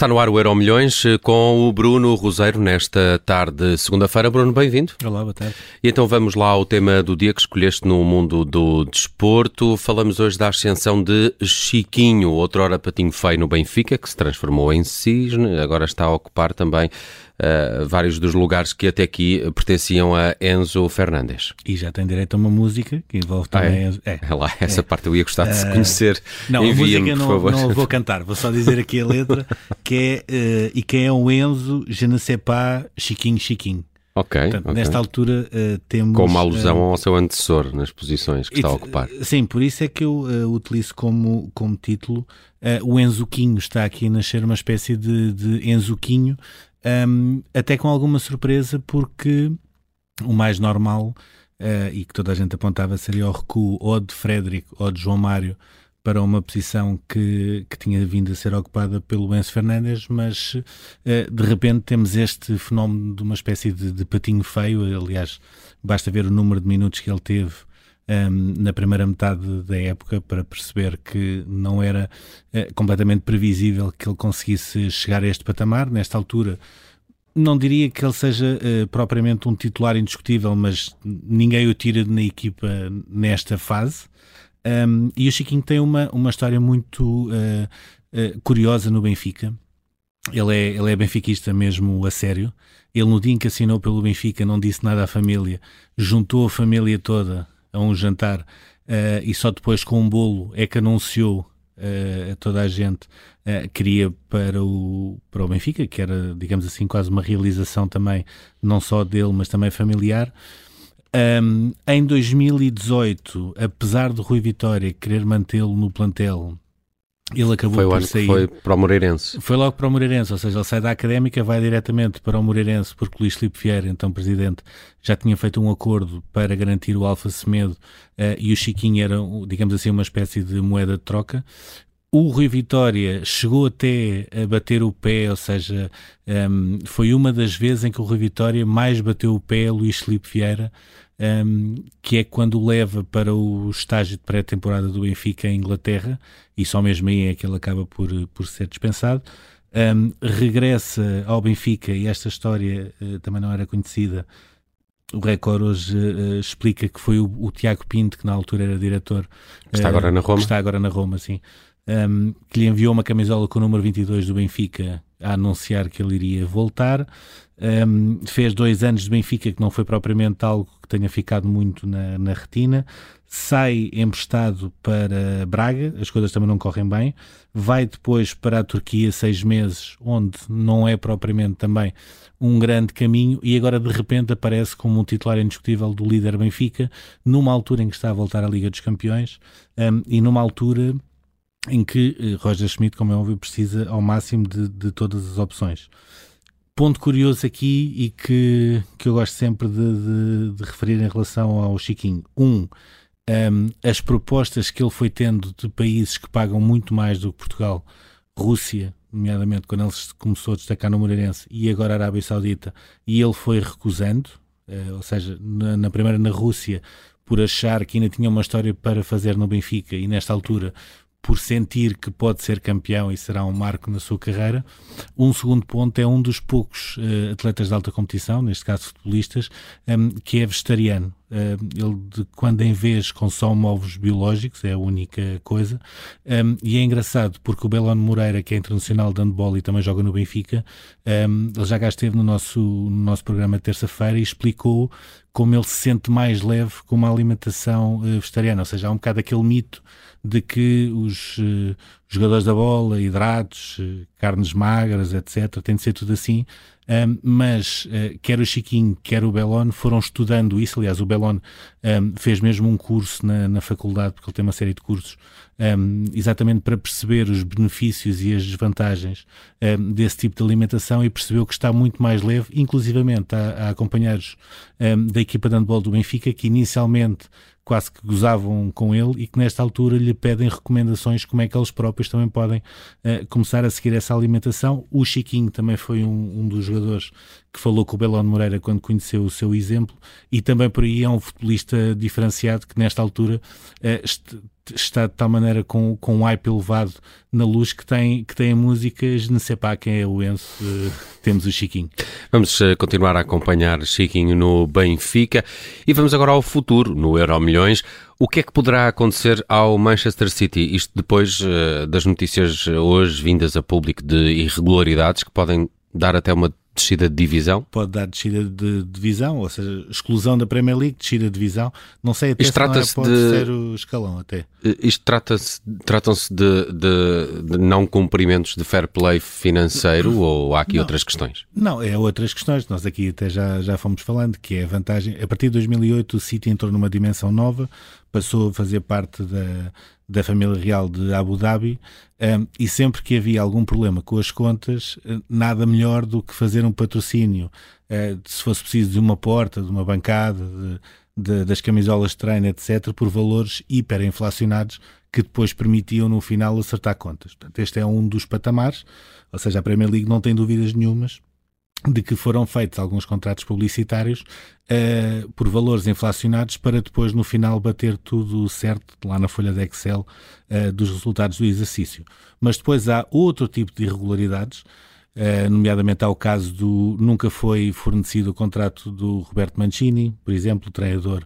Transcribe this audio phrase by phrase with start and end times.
[0.00, 4.30] Está no ar o Euro Milhões eh, com o Bruno Roseiro nesta tarde, segunda-feira.
[4.30, 4.94] Bruno, bem-vindo.
[5.04, 5.54] Olá, boa tarde.
[5.84, 9.76] E então vamos lá ao tema do dia que escolheste no mundo do desporto.
[9.76, 14.82] Falamos hoje da ascensão de Chiquinho, outrora patinho feio no Benfica, que se transformou em
[14.84, 16.88] cisne, agora está a ocupar também
[17.40, 21.52] uh, vários dos lugares que até aqui pertenciam a Enzo Fernandes.
[21.66, 23.68] E já tem direito a uma música que envolve também.
[23.68, 23.82] Ah, é?
[23.84, 24.02] Enzo.
[24.04, 24.18] É.
[24.22, 24.82] é lá, essa é.
[24.82, 26.22] parte eu ia gostar de se ah, conhecer.
[26.48, 29.46] Não, a música não, não vou cantar, vou só dizer aqui a letra
[29.82, 33.84] que é uh, e quem é o Enzo, je ne sais pas, Chiquinho Chiquinho.
[34.14, 34.40] Ok.
[34.40, 34.74] Portanto, okay.
[34.74, 36.16] Nesta altura uh, temos.
[36.16, 39.08] Com uma alusão uh, ao seu antecessor nas posições que está a ocupar.
[39.22, 42.26] Sim, por isso é que eu uh, utilizo como, como título
[42.82, 43.56] o Enzuquinho.
[43.56, 46.36] Está aqui a nascer uma espécie de, de Enzuquinho,
[46.84, 49.52] um, até com alguma surpresa, porque
[50.22, 51.14] o mais normal
[51.60, 55.00] uh, e que toda a gente apontava seria o recuo ou de Frederico ou de
[55.00, 55.56] João Mário
[56.02, 61.30] para uma posição que, que tinha vindo a ser ocupada pelo Enzo Fernandes, mas uh,
[61.30, 64.82] de repente temos este fenómeno de uma espécie de, de patinho feio.
[64.98, 65.40] Aliás,
[65.82, 67.54] basta ver o número de minutos que ele teve
[68.10, 72.10] um, na primeira metade da época para perceber que não era
[72.52, 75.88] uh, completamente previsível que ele conseguisse chegar a este patamar.
[75.88, 76.58] Nesta altura,
[77.34, 82.22] não diria que ele seja uh, propriamente um titular indiscutível, mas ninguém o tira na
[82.22, 82.68] equipa
[83.08, 84.08] nesta fase.
[84.66, 89.54] Um, e o Chiquinho tem uma, uma história muito uh, curiosa no Benfica.
[90.32, 92.52] Ele é, ele é benfiquista mesmo a sério.
[92.94, 95.60] Ele, no dia em que assinou pelo Benfica, não disse nada à família,
[95.96, 98.44] juntou a família toda a um jantar uh,
[99.22, 103.06] e só depois com um bolo é que anunciou uh, a toda a gente
[103.46, 108.24] uh, queria para o, para o Benfica, que era, digamos assim, quase uma realização também,
[108.62, 110.32] não só dele, mas também familiar.
[111.42, 116.56] Um, em 2018, apesar de Rui Vitória querer mantê-lo no plantel
[117.34, 118.20] ele acabou foi por o ano sair.
[118.22, 119.40] Que foi para o Moreirense.
[119.40, 122.42] Foi logo para o Moreirense, ou seja, ele sai da académica, vai diretamente para o
[122.42, 124.62] Moreirense, porque Luís Filipe Vieira, então presidente,
[125.00, 129.16] já tinha feito um acordo para garantir o Alfa Semedo uh, e o Chiquinho era,
[129.46, 131.44] digamos assim, uma espécie de moeda de troca.
[132.12, 135.88] O Rui Vitória chegou até a bater o pé, ou seja,
[136.26, 139.72] um, foi uma das vezes em que o Rui Vitória mais bateu o pé a
[139.72, 140.72] Luís Filipe Vieira,
[141.46, 146.18] um, que é quando o leva para o estágio de pré-temporada do Benfica em Inglaterra,
[146.56, 149.22] e só mesmo aí é que ele acaba por, por ser dispensado.
[149.72, 154.26] Um, regressa ao Benfica, e esta história uh, também não era conhecida.
[155.12, 158.78] O Record hoje uh, explica que foi o, o, Tiago Pinto, que na altura era
[158.78, 159.28] diretor.
[159.72, 160.40] Está uh, agora na Roma.
[160.40, 161.40] Está agora na Roma, sim.
[161.90, 166.00] Um, que lhe enviou uma camisola com o número 22 do Benfica a anunciar que
[166.00, 167.04] ele iria voltar.
[167.60, 171.86] Um, fez dois anos de Benfica, que não foi propriamente algo que tenha ficado muito
[171.86, 172.86] na, na retina.
[173.26, 177.14] Sai emprestado para Braga, as coisas também não correm bem.
[177.52, 181.92] Vai depois para a Turquia seis meses, onde não é propriamente também
[182.40, 186.90] um grande caminho, e agora de repente aparece como um titular indiscutível do líder Benfica,
[187.24, 189.38] numa altura em que está a voltar à Liga dos Campeões
[189.76, 190.94] um, e numa altura
[191.68, 195.38] em que eh, Roger Schmidt, como é óbvio, precisa ao máximo de, de todas as
[195.38, 195.88] opções
[196.80, 201.60] ponto curioso aqui e que, que eu gosto sempre de, de, de referir em relação
[201.60, 202.24] ao Chiquinho.
[202.34, 202.66] Um,
[203.28, 207.38] um, as propostas que ele foi tendo de países que pagam muito mais do que
[207.38, 207.84] Portugal,
[208.34, 212.72] Rússia, nomeadamente quando ele começou a destacar no Moreirense, e agora a Arábia Saudita,
[213.06, 214.30] e ele foi recusando,
[214.66, 216.80] uh, ou seja, na, na, primeira na Rússia,
[217.26, 220.72] por achar que ainda tinha uma história para fazer no Benfica, e nesta altura
[221.22, 224.64] por sentir que pode ser campeão e será um marco na sua carreira.
[225.16, 229.48] Um segundo ponto é um dos poucos uh, atletas de alta competição, neste caso futebolistas,
[229.86, 231.14] um, ehm, que é vegetariano.
[231.30, 235.80] Ele, de quando em vez, consome ovos biológicos, é a única coisa.
[236.26, 239.80] Um, e é engraçado porque o Belon Moreira, que é internacional de handball e também
[239.80, 240.64] joga no Benfica,
[241.28, 244.90] um, ele já cá esteve no nosso, no nosso programa terça-feira e explicou
[245.32, 248.62] como ele se sente mais leve com uma alimentação uh, vegetariana.
[248.62, 249.82] Ou seja, há um bocado aquele mito
[250.24, 251.76] de que os uh,
[252.08, 256.44] jogadores da bola, hidratos, uh, carnes magras, etc., tem de ser tudo assim.
[256.90, 260.80] Um, mas uh, quer o Chiquinho, quer o Belon foram estudando isso.
[260.80, 261.36] Aliás, o Belon
[261.84, 265.16] um, fez mesmo um curso na, na, faculdade, porque ele tem uma série de cursos,
[265.56, 269.24] um, exatamente para perceber os benefícios e as desvantagens
[269.94, 274.36] desse tipo de alimentação e percebeu que está muito mais leve, inclusivamente a, a acompanhares
[275.12, 277.28] da equipa de handball do Benfica, que inicialmente
[277.64, 281.56] quase que gozavam com ele e que nesta altura lhe pedem recomendações como é que
[281.56, 284.86] eles próprios também podem uh, começar a seguir essa alimentação.
[284.90, 287.10] O Chiquinho também foi um, um dos jogadores
[287.52, 289.96] que falou com o Belón Moreira quando conheceu o seu exemplo
[290.30, 293.40] e também por aí é um futebolista diferenciado que nesta altura
[293.80, 294.40] uh,
[294.74, 296.92] está de tal maneira com, com um hype elevado
[297.32, 300.92] na luz que tem, que tem músicas, não sei para quem é o Enzo, uh,
[301.22, 301.88] temos o Chiquinho.
[302.32, 305.44] Vamos uh, continuar a acompanhar Chiquinho no Benfica
[305.86, 307.82] e vamos agora ao futuro, no Euro Milhões.
[308.18, 310.74] O que é que poderá acontecer ao Manchester City?
[310.74, 316.32] Isto depois uh, das notícias hoje vindas a público de irregularidades que podem dar até
[316.32, 317.66] uma descida de divisão?
[317.70, 321.72] Pode dar descida de divisão, ou seja, exclusão da Premier League, descida de divisão.
[322.02, 323.30] Não sei até Isto se não é, pode de...
[323.30, 324.44] ser o escalão até.
[324.64, 330.62] Eh, isto trata-se tratam-se de, de, de, não cumprimentos de fair play financeiro ou há
[330.62, 331.44] aqui não, outras questões?
[331.54, 332.66] Não, é outras questões.
[332.68, 335.16] Nós aqui até já, já fomos falando que é a vantagem.
[335.20, 337.68] A partir de 2008 o City entrou numa dimensão nova,
[338.10, 339.72] passou a fazer parte da,
[340.08, 341.78] da família real de Abu Dhabi
[342.20, 346.34] um, e sempre que havia algum problema com as contas, eh, nada melhor do que
[346.34, 347.46] fazer um patrocínio,
[347.88, 350.80] uh, se fosse preciso de uma porta, de uma bancada, de,
[351.16, 354.80] de, das camisolas de treino, etc., por valores hiperinflacionados
[355.12, 357.34] que depois permitiam no final acertar contas.
[357.34, 358.84] Portanto, este é um dos patamares,
[359.32, 361.20] ou seja, a Premier League não tem dúvidas nenhumas
[361.88, 367.58] de que foram feitos alguns contratos publicitários uh, por valores inflacionados para depois no final
[367.58, 370.06] bater tudo certo lá na folha de Excel
[370.50, 372.04] uh, dos resultados do exercício.
[372.40, 377.72] Mas depois há outro tipo de irregularidades, uh, nomeadamente há o caso do nunca foi
[377.72, 381.24] fornecido o contrato do Roberto Mancini, por exemplo, o treinador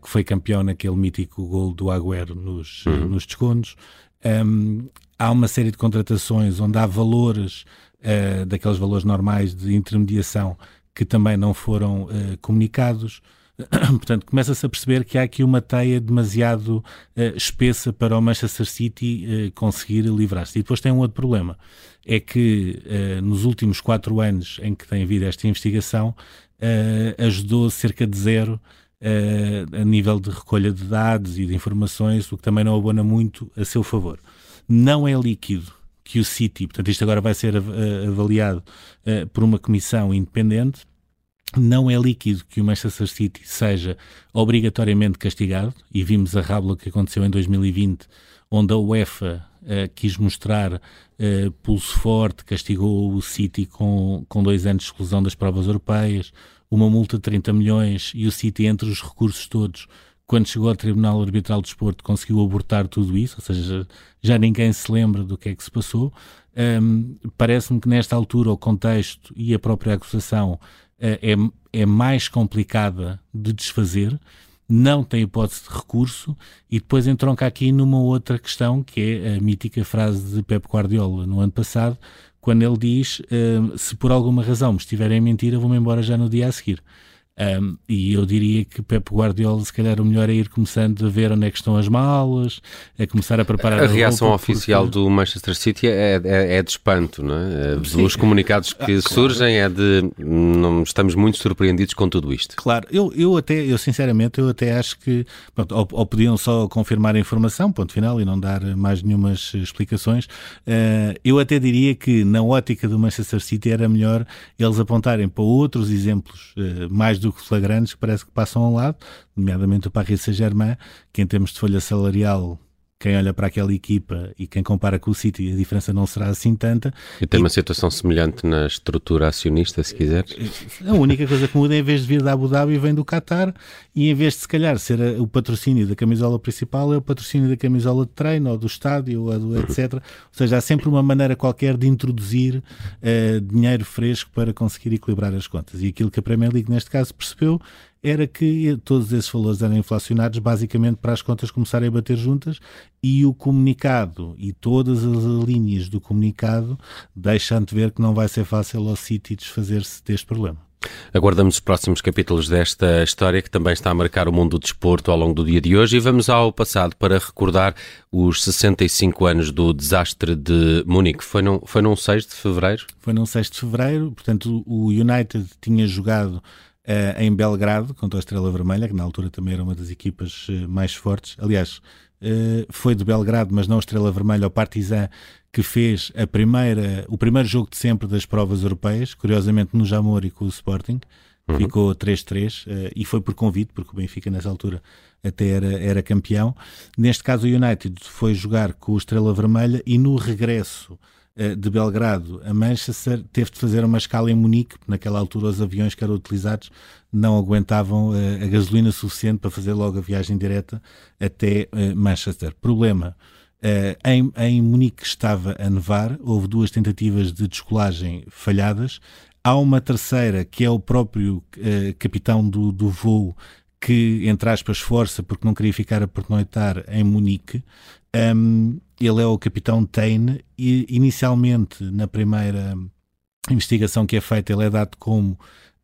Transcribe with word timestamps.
que 0.00 0.08
foi 0.08 0.24
campeão 0.24 0.62
naquele 0.62 0.96
mítico 0.96 1.46
gol 1.46 1.74
do 1.74 1.90
Agüero 1.90 2.34
nos, 2.34 2.86
uhum. 2.86 3.08
nos 3.08 3.26
descontos. 3.26 3.76
Um, 4.24 4.88
há 5.18 5.30
uma 5.30 5.46
série 5.46 5.70
de 5.70 5.76
contratações 5.76 6.58
onde 6.58 6.78
há 6.78 6.86
valores 6.86 7.66
uh, 8.00 8.46
daqueles 8.46 8.78
valores 8.78 9.04
normais 9.04 9.54
de 9.54 9.74
intermediação 9.74 10.56
que 10.94 11.04
também 11.04 11.36
não 11.36 11.54
foram 11.54 12.04
uh, 12.04 12.36
comunicados. 12.40 13.22
Portanto, 13.90 14.26
começa-se 14.26 14.64
a 14.64 14.68
perceber 14.68 15.04
que 15.04 15.18
há 15.18 15.22
aqui 15.22 15.42
uma 15.42 15.60
teia 15.60 16.00
demasiado 16.00 16.78
uh, 16.78 17.36
espessa 17.36 17.92
para 17.92 18.18
o 18.18 18.20
Manchester 18.20 18.66
City 18.66 19.26
uh, 19.26 19.52
conseguir 19.52 20.02
livrar-se. 20.02 20.58
E 20.58 20.62
depois 20.62 20.80
tem 20.80 20.90
um 20.90 20.98
outro 20.98 21.14
problema, 21.14 21.56
é 22.04 22.18
que 22.18 22.82
uh, 22.84 23.22
nos 23.22 23.44
últimos 23.44 23.80
quatro 23.80 24.20
anos 24.20 24.58
em 24.62 24.74
que 24.74 24.86
tem 24.86 25.02
havido 25.02 25.24
esta 25.24 25.46
investigação, 25.46 26.14
ajudou 27.18 27.70
cerca 27.70 28.04
de 28.04 28.18
zero 28.18 28.60
a 29.80 29.84
nível 29.84 30.18
de 30.18 30.28
recolha 30.28 30.72
de 30.72 30.82
dados 30.82 31.38
e 31.38 31.46
de 31.46 31.54
informações, 31.54 32.32
o 32.32 32.36
que 32.36 32.42
também 32.42 32.64
não 32.64 32.76
abona 32.76 33.04
muito 33.04 33.48
a 33.56 33.64
seu 33.64 33.84
favor. 33.84 34.18
Não 34.68 35.06
é 35.06 35.12
líquido 35.14 35.77
que 36.08 36.18
o 36.18 36.24
City, 36.24 36.66
portanto, 36.66 36.88
isto 36.88 37.04
agora 37.04 37.20
vai 37.20 37.34
ser 37.34 37.54
avaliado 37.54 38.64
uh, 39.06 39.26
por 39.28 39.44
uma 39.44 39.58
comissão 39.58 40.14
independente, 40.14 40.86
não 41.54 41.90
é 41.90 41.98
líquido 41.98 42.46
que 42.46 42.62
o 42.62 42.64
Manchester 42.64 43.06
City 43.06 43.42
seja 43.44 43.94
obrigatoriamente 44.32 45.18
castigado, 45.18 45.74
e 45.92 46.02
vimos 46.02 46.34
a 46.34 46.40
rábula 46.40 46.78
que 46.78 46.88
aconteceu 46.88 47.22
em 47.26 47.28
2020, 47.28 48.06
onde 48.50 48.72
a 48.72 48.78
UEFA 48.78 49.46
uh, 49.60 49.92
quis 49.94 50.16
mostrar 50.16 50.76
uh, 50.76 51.50
pulso 51.62 51.98
forte, 51.98 52.42
castigou 52.42 53.12
o 53.12 53.20
City 53.20 53.66
com, 53.66 54.24
com 54.30 54.42
dois 54.42 54.64
anos 54.64 54.84
de 54.84 54.88
exclusão 54.88 55.22
das 55.22 55.34
provas 55.34 55.66
europeias, 55.66 56.32
uma 56.70 56.88
multa 56.88 57.18
de 57.18 57.22
30 57.22 57.52
milhões, 57.52 58.12
e 58.14 58.26
o 58.26 58.32
City, 58.32 58.64
entre 58.64 58.88
os 58.88 59.02
recursos 59.02 59.46
todos, 59.46 59.86
quando 60.28 60.46
chegou 60.46 60.68
ao 60.68 60.76
Tribunal 60.76 61.22
Arbitral 61.22 61.62
de 61.62 61.68
Desporto, 61.68 62.04
conseguiu 62.04 62.40
abortar 62.42 62.86
tudo 62.86 63.16
isso, 63.16 63.36
ou 63.38 63.42
seja, 63.42 63.88
já 64.20 64.38
ninguém 64.38 64.70
se 64.74 64.92
lembra 64.92 65.24
do 65.24 65.38
que 65.38 65.48
é 65.48 65.54
que 65.54 65.64
se 65.64 65.70
passou. 65.70 66.12
Um, 66.54 67.16
Parece-me 67.36 67.80
que 67.80 67.88
nesta 67.88 68.14
altura 68.14 68.50
o 68.52 68.56
contexto 68.56 69.32
e 69.34 69.54
a 69.54 69.58
própria 69.58 69.94
acusação 69.94 70.52
uh, 70.52 70.58
é, 71.00 71.34
é 71.72 71.86
mais 71.86 72.28
complicada 72.28 73.18
de 73.32 73.54
desfazer, 73.54 74.20
não 74.68 75.02
tem 75.02 75.22
hipótese 75.22 75.62
de 75.62 75.74
recurso 75.74 76.36
e 76.70 76.78
depois 76.78 77.06
entronca 77.06 77.46
aqui 77.46 77.72
numa 77.72 77.98
outra 77.98 78.38
questão 78.38 78.82
que 78.82 79.00
é 79.00 79.36
a 79.36 79.40
mítica 79.40 79.82
frase 79.82 80.36
de 80.36 80.42
Pep 80.42 80.68
Guardiola 80.68 81.26
no 81.26 81.40
ano 81.40 81.52
passado, 81.52 81.96
quando 82.38 82.62
ele 82.62 82.76
diz 82.76 83.20
uh, 83.20 83.78
se 83.78 83.96
por 83.96 84.12
alguma 84.12 84.42
razão 84.42 84.74
me 84.74 84.78
estiverem 84.78 85.20
a 85.20 85.22
mentir, 85.22 85.54
eu 85.54 85.60
vou-me 85.60 85.78
embora 85.78 86.02
já 86.02 86.18
no 86.18 86.28
dia 86.28 86.48
a 86.48 86.52
seguir. 86.52 86.82
Um, 87.38 87.76
e 87.88 88.14
eu 88.14 88.26
diria 88.26 88.64
que 88.64 88.82
Pep 88.82 89.14
Guardiola, 89.14 89.64
se 89.64 89.72
calhar, 89.72 90.00
o 90.00 90.04
melhor 90.04 90.28
é 90.28 90.32
ir 90.32 90.48
começando 90.48 91.06
a 91.06 91.08
ver 91.08 91.30
onde 91.30 91.46
é 91.46 91.50
que 91.50 91.56
estão 91.56 91.76
as 91.76 91.88
malas, 91.88 92.60
a 92.98 93.06
começar 93.06 93.38
a 93.38 93.44
preparar 93.44 93.80
a, 93.80 93.84
a 93.84 93.86
reação 93.86 94.32
oficial 94.32 94.82
porque... 94.82 94.98
do 94.98 95.08
Manchester 95.08 95.54
City 95.54 95.86
é, 95.86 96.20
é, 96.24 96.56
é, 96.56 96.62
de 96.62 96.70
espanto, 96.70 97.22
não 97.22 97.36
é? 97.36 97.84
Sim. 97.84 98.04
Os 98.04 98.16
comunicados 98.16 98.72
que 98.72 98.94
ah, 98.94 99.02
surgem 99.02 99.56
claro. 99.56 99.62
é 99.62 99.68
de 99.68 100.10
não 100.18 100.82
estamos 100.82 101.14
muito 101.14 101.38
surpreendidos 101.38 101.94
com 101.94 102.08
tudo 102.08 102.32
isto. 102.32 102.56
Claro, 102.56 102.88
eu, 102.90 103.12
eu 103.14 103.36
até, 103.36 103.54
eu 103.54 103.78
sinceramente, 103.78 104.40
eu 104.40 104.48
até 104.48 104.76
acho 104.76 104.98
que 104.98 105.24
pronto, 105.54 105.76
ou, 105.76 105.88
ou, 105.92 106.06
podiam 106.06 106.36
só 106.36 106.66
confirmar 106.66 107.14
a 107.14 107.20
informação, 107.20 107.70
ponto 107.70 107.92
final, 107.92 108.20
e 108.20 108.24
não 108.24 108.38
dar 108.38 108.64
mais 108.76 109.00
nenhumas 109.02 109.52
explicações. 109.54 110.24
Uh, 110.66 111.14
eu 111.24 111.38
até 111.38 111.60
diria 111.60 111.94
que 111.94 112.24
na 112.24 112.42
ótica 112.42 112.88
do 112.88 112.98
Manchester 112.98 113.40
City 113.40 113.70
era 113.70 113.88
melhor 113.88 114.26
eles 114.58 114.80
apontarem 114.80 115.28
para 115.28 115.44
outros 115.44 115.90
exemplos 115.90 116.52
uh, 116.56 116.92
mais 116.92 117.18
do 117.18 117.27
do 117.28 117.32
que 117.34 117.42
flagrantes 117.42 117.94
que 117.94 118.00
parece 118.00 118.24
que 118.24 118.30
passam 118.30 118.62
ao 118.62 118.72
lado, 118.72 118.96
nomeadamente 119.36 119.88
o 119.88 119.90
Paris 119.90 120.22
Saint-Germain, 120.22 120.76
que 121.12 121.22
em 121.22 121.26
termos 121.26 121.52
de 121.52 121.60
folha 121.60 121.80
salarial 121.80 122.58
quem 122.98 123.16
olha 123.16 123.32
para 123.32 123.46
aquela 123.46 123.72
equipa 123.72 124.32
e 124.36 124.46
quem 124.46 124.60
compara 124.60 124.98
com 124.98 125.12
o 125.12 125.14
City, 125.14 125.52
a 125.52 125.56
diferença 125.56 125.92
não 125.92 126.04
será 126.04 126.26
assim 126.26 126.56
tanta. 126.56 126.92
E 127.20 127.26
tem 127.26 127.38
e... 127.38 127.42
uma 127.42 127.48
situação 127.48 127.88
semelhante 127.90 128.44
na 128.44 128.66
estrutura 128.66 129.28
acionista, 129.28 129.82
se 129.84 129.94
quiser. 129.94 130.24
A 130.84 130.92
única 130.94 131.24
coisa 131.26 131.46
que 131.46 131.56
muda, 131.56 131.76
em 131.76 131.82
vez 131.82 132.02
de 132.02 132.08
vir 132.08 132.22
da 132.22 132.32
Abu 132.32 132.48
Dhabi, 132.48 132.76
vem 132.76 132.92
do 132.92 133.04
Qatar 133.04 133.54
e 133.94 134.10
em 134.10 134.14
vez 134.14 134.34
de, 134.34 134.40
se 134.40 134.48
calhar, 134.48 134.76
ser 134.78 134.98
o 135.20 135.28
patrocínio 135.28 135.86
da 135.86 135.94
camisola 135.94 136.40
principal, 136.40 136.92
é 136.92 136.96
o 136.96 137.02
patrocínio 137.02 137.48
da 137.48 137.56
camisola 137.56 138.04
de 138.04 138.12
treino 138.12 138.50
ou 138.50 138.58
do 138.58 138.66
estádio 138.66 139.22
ou 139.22 139.38
do 139.38 139.60
etc. 139.60 139.94
Ou 139.94 140.00
seja, 140.32 140.56
há 140.56 140.60
sempre 140.60 140.88
uma 140.88 141.02
maneira 141.02 141.36
qualquer 141.36 141.76
de 141.76 141.86
introduzir 141.86 142.56
uh, 142.56 143.40
dinheiro 143.40 143.84
fresco 143.84 144.30
para 144.34 144.52
conseguir 144.52 144.92
equilibrar 144.92 145.32
as 145.34 145.46
contas. 145.46 145.82
E 145.82 145.88
aquilo 145.88 146.10
que 146.10 146.18
a 146.18 146.22
Premier 146.22 146.52
League, 146.52 146.68
neste 146.68 146.90
caso, 146.90 147.14
percebeu 147.14 147.60
era 148.02 148.26
que 148.26 148.78
todos 148.84 149.12
esses 149.12 149.30
valores 149.30 149.62
eram 149.62 149.76
inflacionados 149.76 150.38
basicamente 150.38 150.96
para 150.96 151.12
as 151.12 151.22
contas 151.22 151.50
começarem 151.50 151.88
a 151.88 151.92
bater 151.92 152.16
juntas 152.16 152.58
e 153.02 153.24
o 153.24 153.34
comunicado 153.34 154.34
e 154.38 154.52
todas 154.52 155.04
as 155.04 155.44
linhas 155.44 155.88
do 155.88 156.00
comunicado 156.00 156.78
deixam 157.14 157.62
de 157.62 157.74
ver 157.74 157.90
que 157.90 158.02
não 158.02 158.14
vai 158.14 158.28
ser 158.28 158.44
fácil 158.44 158.88
ao 158.88 158.96
City 158.96 159.36
desfazer-se 159.36 160.02
deste 160.04 160.26
problema. 160.26 160.68
Aguardamos 161.12 161.56
os 161.56 161.60
próximos 161.60 162.00
capítulos 162.00 162.48
desta 162.48 163.02
história 163.02 163.42
que 163.42 163.50
também 163.50 163.72
está 163.72 163.90
a 163.90 163.94
marcar 163.94 164.28
o 164.28 164.32
mundo 164.32 164.50
do 164.50 164.58
desporto 164.60 165.10
ao 165.10 165.16
longo 165.16 165.34
do 165.34 165.44
dia 165.44 165.60
de 165.60 165.76
hoje 165.76 165.96
e 165.96 166.00
vamos 166.00 166.28
ao 166.28 166.52
passado 166.52 166.94
para 166.96 167.18
recordar 167.18 167.74
os 168.12 168.44
65 168.44 169.26
anos 169.26 169.50
do 169.50 169.72
desastre 169.72 170.36
de 170.36 170.84
Munique. 170.86 171.24
Foi 171.24 171.42
num, 171.42 171.60
foi 171.64 171.82
num 171.82 171.96
6 171.96 172.26
de 172.26 172.34
fevereiro? 172.34 172.86
Foi 173.00 173.12
num 173.12 173.26
6 173.26 173.50
de 173.50 173.58
fevereiro, 173.58 174.12
portanto 174.12 174.62
o 174.66 174.88
United 174.88 175.46
tinha 175.60 175.86
jogado 175.86 176.42
uh, 176.88 177.20
em 177.20 177.34
Belgrado 177.34 177.92
contra 177.94 178.18
a 178.18 178.20
Estrela 178.20 178.50
Vermelha, 178.50 178.88
que 178.88 178.94
na 178.94 179.04
altura 179.04 179.28
também 179.28 179.54
era 179.54 179.62
uma 179.62 179.74
das 179.74 179.90
equipas 179.90 180.48
uh, 180.48 180.68
mais 180.68 180.94
fortes. 180.94 181.36
Aliás, 181.38 181.82
uh, 182.22 182.66
foi 182.70 182.94
de 182.94 183.04
Belgrado, 183.04 183.54
mas 183.54 183.68
não 183.68 183.76
a 183.76 183.80
Estrela 183.80 184.10
Vermelha, 184.10 184.46
o 184.46 184.50
Partizan, 184.50 185.08
que 185.52 185.62
fez 185.62 186.10
a 186.16 186.26
primeira, 186.26 187.04
o 187.08 187.18
primeiro 187.18 187.46
jogo 187.46 187.68
de 187.70 187.76
sempre 187.76 188.08
das 188.08 188.24
provas 188.24 188.62
europeias, 188.62 189.14
curiosamente 189.14 189.76
no 189.76 189.84
Jamor 189.84 190.24
e 190.24 190.30
com 190.30 190.44
o 190.44 190.48
Sporting. 190.48 191.00
Uhum. 191.46 191.56
Ficou 191.56 191.94
3-3 191.94 192.92
e 192.94 193.06
foi 193.06 193.22
por 193.22 193.32
convite, 193.32 193.72
porque 193.72 193.90
o 193.90 193.94
Benfica 193.94 194.30
nessa 194.30 194.50
altura 194.50 194.82
até 195.24 195.48
era, 195.48 195.72
era 195.82 196.02
campeão. 196.02 196.54
Neste 196.96 197.24
caso, 197.24 197.46
o 197.46 197.50
United 197.50 197.96
foi 198.02 198.34
jogar 198.34 198.74
com 198.74 198.92
o 198.92 198.98
Estrela 198.98 199.32
Vermelha 199.32 199.82
e 199.86 199.96
no 199.96 200.14
regresso 200.16 200.92
uh, 200.92 200.98
de 201.56 201.70
Belgrado 201.70 202.40
a 202.44 202.52
Manchester, 202.52 203.22
teve 203.32 203.50
de 203.50 203.58
fazer 203.58 203.84
uma 203.84 203.98
escala 203.98 204.30
em 204.30 204.34
Munique, 204.34 204.76
naquela 204.86 205.18
altura 205.18 205.46
os 205.46 205.60
aviões 205.60 205.94
que 205.94 206.02
eram 206.02 206.14
utilizados 206.14 206.70
não 207.12 207.38
aguentavam 207.38 208.10
uh, 208.10 208.44
a 208.44 208.46
gasolina 208.46 208.92
suficiente 208.92 209.38
para 209.38 209.50
fazer 209.50 209.72
logo 209.72 209.98
a 209.98 210.00
viagem 210.00 210.36
direta 210.36 210.82
até 211.18 211.68
Manchester. 211.94 212.54
Problema, 212.60 213.16
em, 214.04 214.30
em 214.36 214.60
Munique 214.62 215.04
estava 215.04 215.56
a 215.58 215.70
nevar, 215.70 216.18
houve 216.20 216.46
duas 216.46 216.70
tentativas 216.70 217.32
de 217.32 217.48
descolagem 217.48 218.24
falhadas, 218.28 219.00
Há 219.42 219.56
uma 219.56 219.80
terceira, 219.80 220.44
que 220.44 220.62
é 220.62 220.68
o 220.68 220.78
próprio 220.78 221.42
capitão 221.98 222.46
do, 222.46 222.70
do 222.70 222.90
voo, 222.90 223.34
que, 223.80 224.22
entre 224.26 224.50
aspas, 224.50 224.78
força 224.78 225.22
porque 225.22 225.46
não 225.46 225.54
queria 225.54 225.72
ficar 225.72 226.02
a 226.02 226.08
pernoitar 226.08 226.84
em 226.88 227.04
Munique. 227.04 227.62
Um, 228.18 228.80
ele 229.00 229.22
é 229.22 229.26
o 229.26 229.38
capitão 229.38 229.84
Tain 229.84 230.40
e, 230.58 230.86
inicialmente, 230.88 231.84
na 231.84 232.08
primeira 232.08 232.74
investigação 233.50 234.06
que 234.06 234.16
é 234.16 234.20
feita, 234.20 234.52
ele 234.52 234.64
é 234.64 234.70
dado 234.70 234.96
como 234.98 235.38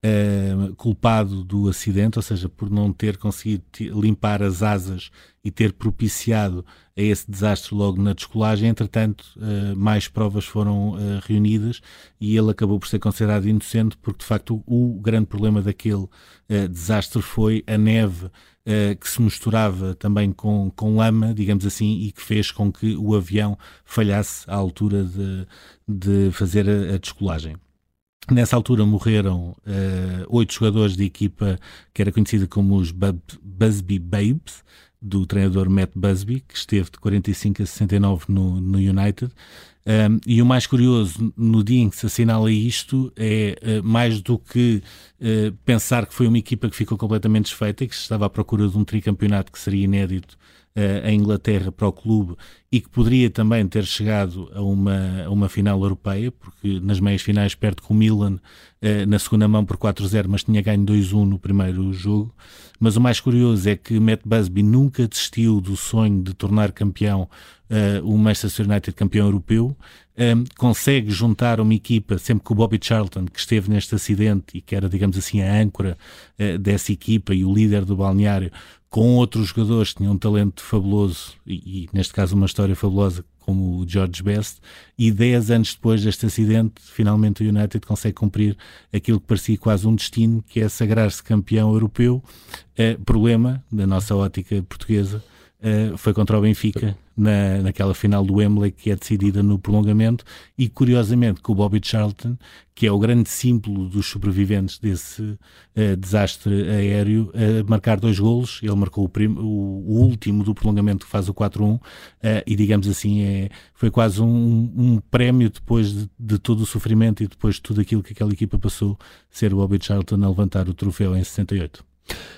uh, 0.05 0.75
culpado 0.75 1.43
do 1.43 1.69
acidente, 1.69 2.19
ou 2.19 2.23
seja, 2.23 2.49
por 2.49 2.71
não 2.71 2.93
ter 2.93 3.17
conseguido 3.17 3.65
limpar 4.01 4.43
as 4.43 4.63
asas 4.63 5.11
e 5.43 5.51
ter 5.51 5.73
propiciado 5.73 6.65
a 6.97 7.03
esse 7.03 7.29
desastre 7.31 7.75
logo 7.75 8.01
na 8.01 8.13
descolagem. 8.13 8.69
Entretanto, 8.69 9.25
uh, 9.37 9.77
mais 9.77 10.07
provas 10.07 10.45
foram 10.45 10.91
uh, 10.91 11.21
reunidas 11.27 11.81
e 12.21 12.37
ele 12.37 12.51
acabou 12.51 12.79
por 12.79 12.89
ser 12.89 12.99
considerado 12.99 13.49
inocente, 13.49 13.97
porque 13.97 14.21
de 14.21 14.27
facto 14.27 14.63
o, 14.67 14.97
o 14.97 15.01
grande 15.01 15.27
problema 15.27 15.63
daquele 15.63 16.07
desastre 16.71 17.23
foi 17.23 17.65
a 17.67 17.79
neve 17.79 18.31
que 19.01 19.09
se 19.09 19.21
misturava 19.21 19.95
também 19.95 20.31
com, 20.33 20.71
com 20.75 20.97
lama, 20.97 21.35
digamos 21.35 21.67
assim, 21.67 22.01
e 22.01 22.13
que 22.13 22.21
fez 22.21 22.51
com 22.51 22.73
que 22.73 22.97
o 22.97 23.15
avião 23.15 23.59
falhasse 23.85 24.45
à 24.49 24.55
altura 24.55 25.05
de, 25.05 25.47
de 25.87 26.31
fazer 26.33 26.69
a, 26.69 26.95
a 26.95 26.99
descolagem. 26.99 27.57
Nessa 28.31 28.57
altura 28.57 28.87
morreram 28.87 29.55
uh, 29.67 30.27
oito 30.29 30.55
jogadores 30.55 30.97
de 30.97 31.05
equipa 31.05 31.59
que 31.93 32.01
era 32.01 32.11
conhecida 32.11 32.47
como 32.47 32.77
os 32.77 32.91
Bub 32.91 33.21
Busby 33.43 33.99
Babes, 33.99 34.65
do 35.01 35.27
treinador 35.27 35.69
Matt 35.69 35.91
Busby, 35.95 36.41
que 36.41 36.57
esteve 36.57 36.91
de 36.91 36.99
45 36.99 37.63
a 37.63 37.67
69 37.67 38.25
no, 38.29 38.61
no 38.61 38.79
United. 38.79 39.31
Um, 39.87 40.19
e 40.27 40.41
o 40.41 40.47
mais 40.47 40.67
curioso, 40.67 41.31
no 41.37 41.63
dia 41.63 41.83
em 41.83 41.91
que 41.91 41.97
se 41.97 42.07
assinala 42.07 42.51
isto, 42.51 43.13
é 43.15 43.59
uh, 43.63 43.87
mais 43.87 44.23
do 44.23 44.39
que 44.39 44.83
uh, 45.21 45.53
pensar 45.67 46.07
que 46.07 46.15
foi 46.15 46.27
uma 46.27 46.39
equipa 46.39 46.71
que 46.71 46.77
ficou 46.77 46.97
completamente 46.97 47.45
desfeita 47.45 47.85
e 47.85 47.89
que 47.89 47.95
estava 47.95 48.25
à 48.25 48.31
procura 48.31 48.67
de 48.67 48.79
um 48.79 48.85
tricampeonato 48.85 49.53
que 49.53 49.59
seria 49.59 49.85
inédito 49.85 50.39
uh, 50.77 51.09
Inglaterra 51.11 51.71
para 51.71 51.87
o 51.87 51.93
clube 51.93 52.37
e 52.71 52.81
que 52.81 52.89
poderia 52.89 53.31
também 53.31 53.67
ter 53.67 53.85
chegado 53.85 54.51
a 54.55 54.61
uma, 54.61 55.25
a 55.25 55.31
uma 55.31 55.49
final 55.49 55.81
europeia, 55.83 56.33
porque 56.33 56.81
nas 56.81 56.99
meias 57.01 57.23
finais 57.23 57.55
perde 57.55 57.83
com 57.83 57.95
o 57.95 57.97
Milan 57.97 58.35
uh, 58.35 59.07
na 59.07 59.19
segunda 59.19 59.47
mão 59.47 59.65
por 59.65 59.77
4-0, 59.77 60.27
mas 60.29 60.45
tinha 60.45 60.61
ganho 60.61 60.85
2-1 60.85 61.25
no 61.25 61.39
primeiro 61.39 61.93
jogo. 61.93 62.35
Mas 62.81 62.97
o 62.97 63.01
mais 63.01 63.21
curioso 63.21 63.69
é 63.69 63.77
que 63.77 63.99
Matt 64.01 64.21
Busby 64.25 64.63
nunca 64.63 65.07
desistiu 65.07 65.61
do 65.61 65.77
sonho 65.77 66.23
de 66.23 66.35
tornar 66.35 66.73
campeão 66.73 67.29
uh, 67.71 68.07
o 68.07 68.19
Manchester 68.19 68.69
United 68.69 68.93
campeão 68.93 69.27
europeu. 69.27 69.77
Um, 70.17 70.45
consegue 70.57 71.11
juntar 71.11 71.59
uma 71.61 71.75
equipa, 71.75 72.19
sempre 72.19 72.45
que 72.45 72.53
o 72.53 72.55
Bobby 72.55 72.79
Charlton, 72.81 73.27
que 73.27 73.39
esteve 73.39 73.69
neste 73.69 73.97
acidente 73.97 74.59
e 74.59 74.61
que 74.61 74.77
era, 74.77 74.89
digamos 74.89 75.19
assim, 75.19 75.43
a 75.43 75.61
âncora 75.61 75.99
uh, 76.39 76.59
dessa 76.59 76.93
equipa 76.93 77.35
e 77.35 77.45
o 77.45 77.53
líder 77.53 77.85
do 77.85 77.97
balneário, 77.97 78.53
com 78.95 79.17
outros 79.17 79.49
jogadores 79.49 79.93
que 79.93 79.97
tinham 79.97 80.13
um 80.13 80.17
talento 80.17 80.63
fabuloso 80.63 81.33
e, 81.45 81.55
e, 81.55 81.89
neste 81.93 82.13
caso 82.13 82.37
uma 82.37 82.47
história 82.47 82.77
fabulosa 82.77 83.25
como 83.41 83.81
o 83.81 83.89
George 83.89 84.23
Best 84.23 84.61
e 84.97 85.11
10 85.11 85.51
anos 85.51 85.75
depois 85.75 86.01
deste 86.05 86.27
acidente 86.27 86.75
finalmente 86.81 87.43
o 87.43 87.49
United 87.49 87.85
consegue 87.85 88.15
cumprir 88.15 88.57
aquilo 88.93 89.19
que 89.21 89.27
parecia 89.27 89.59
quase 89.59 89.85
um 89.89 89.97
destino 89.97 90.45
que 90.47 90.61
é 90.61 90.69
sagrar-se 90.69 91.21
campeão 91.25 91.73
europeu. 91.73 92.23
Uh, 92.79 93.03
problema 93.05 93.65
da 93.71 93.85
nossa 93.85 94.15
ótica 94.15 94.63
portuguesa 94.69 95.25
uh, 95.59 95.99
foi 95.99 96.15
contra 96.15 96.39
o 96.39 96.43
Benfica 96.43 96.97
na, 97.17 97.59
naquela 97.63 97.95
final 97.95 98.25
do 98.25 98.35
Wembley 98.35 98.71
que 98.71 98.91
é 98.91 98.97
decidida 98.97 99.43
no 99.43 99.59
prolongamento 99.59 100.25
e 100.59 100.69
curiosamente 100.69 101.41
com 101.41 101.53
o 101.53 101.55
Bobby 101.55 101.81
Charlton 101.83 102.37
que 102.75 102.87
é 102.87 102.93
o 102.93 102.99
grande 102.99 103.31
símbolo 103.31 103.89
dos 103.89 104.07
sobreviventes 104.07 104.79
desse 104.79 105.23
uh, 105.23 105.97
desastre 105.97 106.69
aéreo 106.69 107.33
a 107.35 107.71
marcar 107.71 108.01
dois 108.01 108.19
golos, 108.19 108.59
ele 108.63 108.75
marcou 108.75 109.05
o, 109.05 109.29
o, 109.41 109.43
o 109.43 110.01
último 110.01 110.43
do 110.43 110.55
prolongamento 110.55 111.07
que 111.07 111.11
faz 111.11 111.29
o 111.29 111.35
4-1 111.35 111.77
uh, 111.77 111.81
e 112.45 112.57
digamos 112.57 112.89
assim 112.89 113.23
é, 113.23 113.51
foi 113.75 113.91
quase 113.91 114.21
um, 114.21 114.73
um 114.77 115.01
prémio 115.11 115.51
depois 115.51 115.93
de, 115.93 116.11
de, 116.19 116.39
todo 116.39 116.63
o 116.63 116.67
sofrimento 116.67 117.23
e 117.23 117.29
depois 117.29 117.57
de 117.57 117.63
tudo 117.63 117.81
aquilo 117.81 118.03
que 118.03 118.13
aquela 118.13 118.33
equipa 118.33 118.59
passou 118.59 118.99
ser 119.31 119.53
o 119.53 119.57
Bobby 119.57 119.79
Charlton 119.81 120.25
a 120.25 120.29
levantar 120.29 120.69
o 120.69 120.75
troféu 120.75 121.17
em 121.17 121.23
68. 121.23 121.94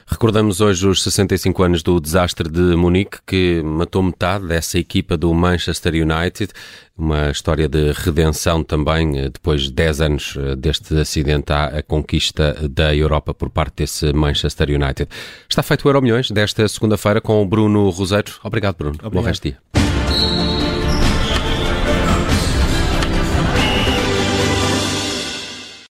Recordamos 0.09 0.61
hoje 0.61 0.87
os 0.87 1.03
65 1.03 1.63
anos 1.65 1.83
do 1.83 2.01
desastre 2.01 2.49
de 2.49 2.61
Munique, 2.77 3.19
que 3.27 3.61
matou 3.63 4.03
metade 4.03 4.47
dessa 4.47 4.79
equipa 4.79 5.17
do 5.17 5.35
Manchester 5.35 5.95
United. 5.95 6.53
Uma 6.97 7.31
história 7.31 7.69
de 7.69 7.93
redenção 7.93 8.63
também, 8.63 9.19
eh, 9.19 9.29
depois 9.29 9.63
de 9.63 9.73
10 9.73 10.01
anos 10.01 10.35
eh, 10.39 10.55
deste 10.55 10.97
acidente, 10.97 11.53
à 11.53 11.83
conquista 11.83 12.57
da 12.69 12.95
Europa 12.95 13.35
por 13.35 13.51
parte 13.51 13.79
desse 13.79 14.13
Manchester 14.13 14.71
United. 14.71 15.09
Está 15.51 15.63
feito 15.63 15.85
o 15.85 15.89
Euro 15.89 16.01
Milhões 16.01 16.31
desta 16.31 16.67
segunda-feira 16.69 17.21
com 17.21 17.43
o 17.43 17.47
Bruno 17.47 17.91
Roseiro. 17.91 18.33
Obrigado, 18.45 18.77
Bruno. 18.77 18.95
Obrigado. 18.95 19.13
Bom 19.13 19.21
resto 19.21 19.43
dia. 19.43 19.86